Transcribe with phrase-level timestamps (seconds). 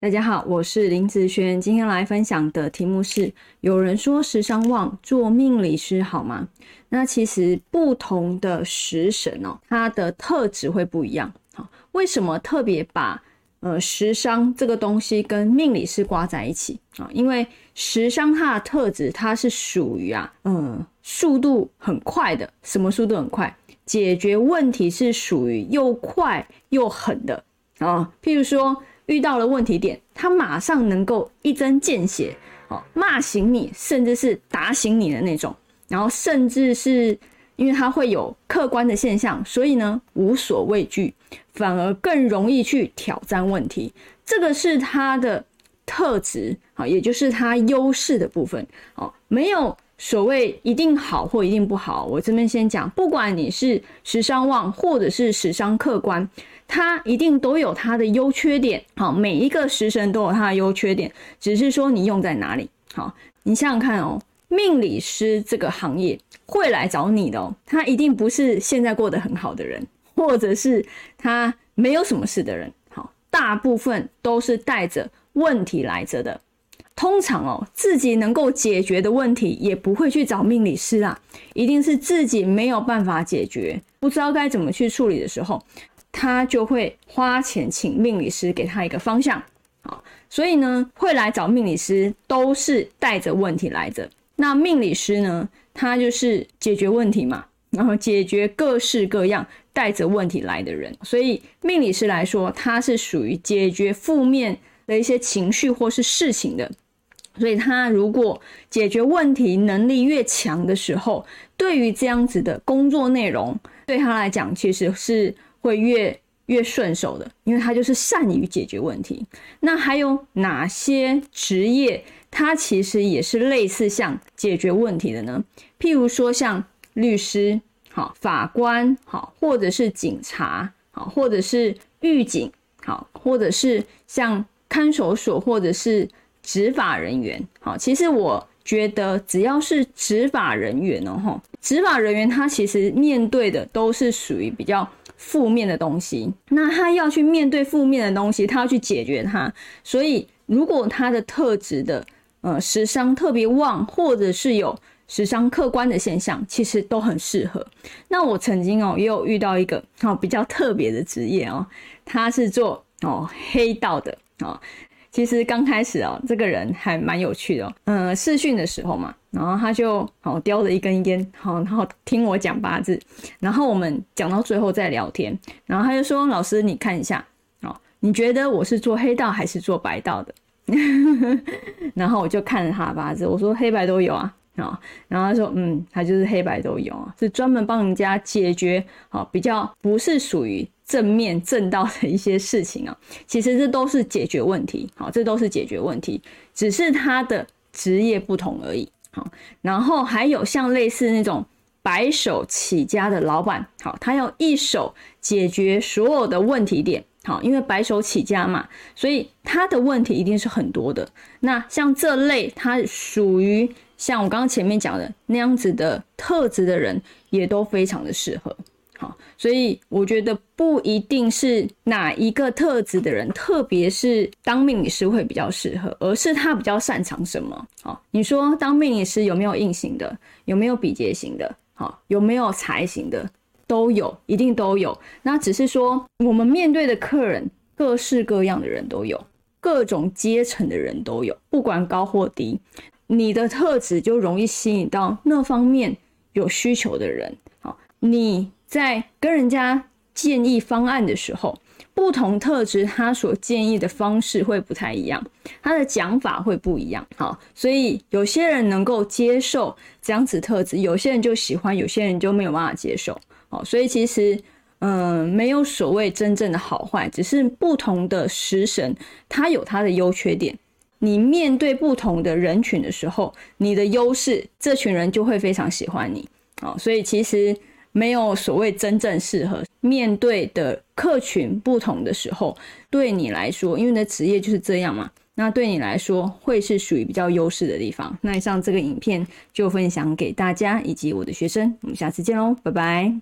[0.00, 3.32] 大家好，我是林子轩，今天来分享的题目是：
[3.62, 6.46] 有人说时商旺做命理师好吗？
[6.90, 11.32] 那其实不同的食神哦，它的特质会不一样。
[11.52, 13.20] 好，为什么特别把
[13.58, 17.10] 呃时商这个东西跟命理师挂在一起啊？
[17.12, 22.48] 因为时商它的特质，它是属于啊，嗯，速度很快的。
[22.62, 23.52] 什么速度很快？
[23.84, 27.42] 解决问题是属于又快又狠的
[27.80, 28.12] 啊。
[28.22, 28.80] 譬如说。
[29.08, 32.34] 遇到了问题点，他马上能够一针见血，
[32.68, 35.54] 哦，骂醒你，甚至是打醒你的那种。
[35.88, 37.18] 然后，甚至是
[37.56, 41.14] 因为他会有客观的现象，所以呢，无所畏惧，
[41.54, 43.92] 反而更容易去挑战问题。
[44.24, 45.42] 这个是他的
[45.86, 48.66] 特质，好，也就是他优势的部分。
[48.96, 52.06] 哦，没有所谓一定好或一定不好。
[52.06, 56.26] 我这边先讲，不管你是时商旺或者是时商客观。
[56.70, 62.68] 它一定都有它的优缺点，好，每一个食神都有它的优缺点，只是说你用在哪里。
[62.92, 63.14] 好，
[63.44, 69.82] 你想想看哦，命理师这个行业会来找你的哦，他一定不是现在过得很好的人，
[70.14, 70.84] 或者是
[71.16, 72.70] 他没有什么事的人。
[72.90, 76.38] 好，大部分都是带着问题来着的。
[76.98, 81.16] 通常哦，自己能够解决的问题也不会去找命理师啊，
[81.54, 85.64] 一定是自己没有办法解决，不知道该怎么去处理的时候。
[86.10, 89.40] 他就会花钱请命理师给他一个方向，
[89.82, 94.10] 好，所以呢，会来找命理师都是带着问题来的。
[94.34, 100.92] 那命理师呢，他就是解决问题嘛，然后解决各式各样带着问题来的人。
[101.02, 106.68] 所以命理师来说，他是属于解决负面的一些情绪或是事情的。
[107.38, 111.24] 所以他如果解决问题能力越强的时候，
[111.56, 115.34] 对于这样子的工作内容，对他来讲其实是。
[115.60, 119.26] 会越越顺手的，因为他就是善于解决问题。
[119.58, 125.42] 那还有哪些职业，他其实也是类似像解决问题的呢？
[125.80, 127.60] 譬如说像律师、
[127.90, 132.50] 好法官、好或者是警察、好或者是狱警、
[132.84, 136.08] 好或者是像看守所或者是
[136.48, 137.38] 执法人员。
[137.60, 144.88] 好，其实我觉得只要是执法人员哦，哈，执法人员他其实面对的都是属于比较。
[145.20, 149.52] 负面的东西，那他要去面对负面的东西，他要去解决它。
[149.82, 152.06] 所以，如果他的特质的
[152.40, 157.66] 呃时商特别旺，或者是有时商客观的现象，其实都很适合。
[158.06, 161.66] 那我曾经哦也有遇到一个哦比较特别的职业哦，
[162.04, 164.60] 他是做哦黑道的哦。
[165.10, 167.74] 其实刚开始哦，这个人还蛮有趣的。
[167.84, 169.14] 嗯，试训的时候嘛。
[169.30, 172.98] 然后他就好叼着一根烟，好，然后听我讲八字，
[173.38, 177.22] 然后我们讲到最后再聊天，然后他就说：“老师，你看一下，
[177.60, 180.34] 哦，你觉得我是做黑道还是做白道的？”
[181.94, 192.98] 然后我就看了他的八字，我说：“黑白都有啊。”啊，然后他说：“嗯，他就是黑白都有啊，是专门帮人家解决好比较不是属于正面正道的一些事情啊。
[193.28, 196.20] 其实这都是解决问题，好，这都是解决问题，
[196.52, 199.26] 只是他的职业不同而已。”好，
[199.62, 201.44] 然后还有像类似那种
[201.82, 211.08] 白手起家的老板，好，他要一手解决所有的问题点，好，因为白手起家嘛，所以他的问题一定是很多的。
[211.40, 217.00] 那像这类，他属于像我刚刚前面讲的那样子的特质的人，
[217.30, 218.54] 也都非常的适合。
[219.00, 227.68] 好，所以我觉得不一定是哪一个特质的人，特别是当命理师会比较适合，而是他比较擅长什么。
[227.80, 233.24] 好，你说当命理师有没有硬型的，有没有比劫型的，好，有没有财型的，
[233.68, 234.98] 都有，一定都有。
[235.22, 239.24] 那只是说我们面对的客人，各式各样的人都有，
[239.60, 242.58] 各种阶层的人都有，不管高或低，
[243.06, 245.96] 你的特质就容易吸引到那方面
[246.32, 247.36] 有需求的人。
[247.60, 248.50] 好，你。
[248.68, 251.58] 在跟人家建议方案的时候，
[251.94, 255.24] 不同特质他所建议的方式会不太一样，
[255.62, 257.04] 他的讲法会不一样。
[257.16, 263.18] 好，所以有些人能够接受这样子特质，有些人就喜欢，有些人就没有办法接受。
[263.48, 264.38] 好，所以其实
[264.80, 268.94] 嗯，没有所谓真正的好坏，只是不同的食神
[269.30, 270.56] 他有他的优缺点。
[270.98, 276.28] 你面对不同的人群的时候，你的优势，这群人就会非常喜欢你。
[276.60, 277.56] 好，所以其实。
[277.92, 282.56] 没有所谓真正适合面对的客群不同的时候，
[282.90, 288.16] 对你来说，因为你的职业就是这样嘛，那对你来说会是属于比较优势的地方。
[288.20, 293.14] 那以上这个影片就分享给大家以及我的学生，我们下次见喽，拜拜。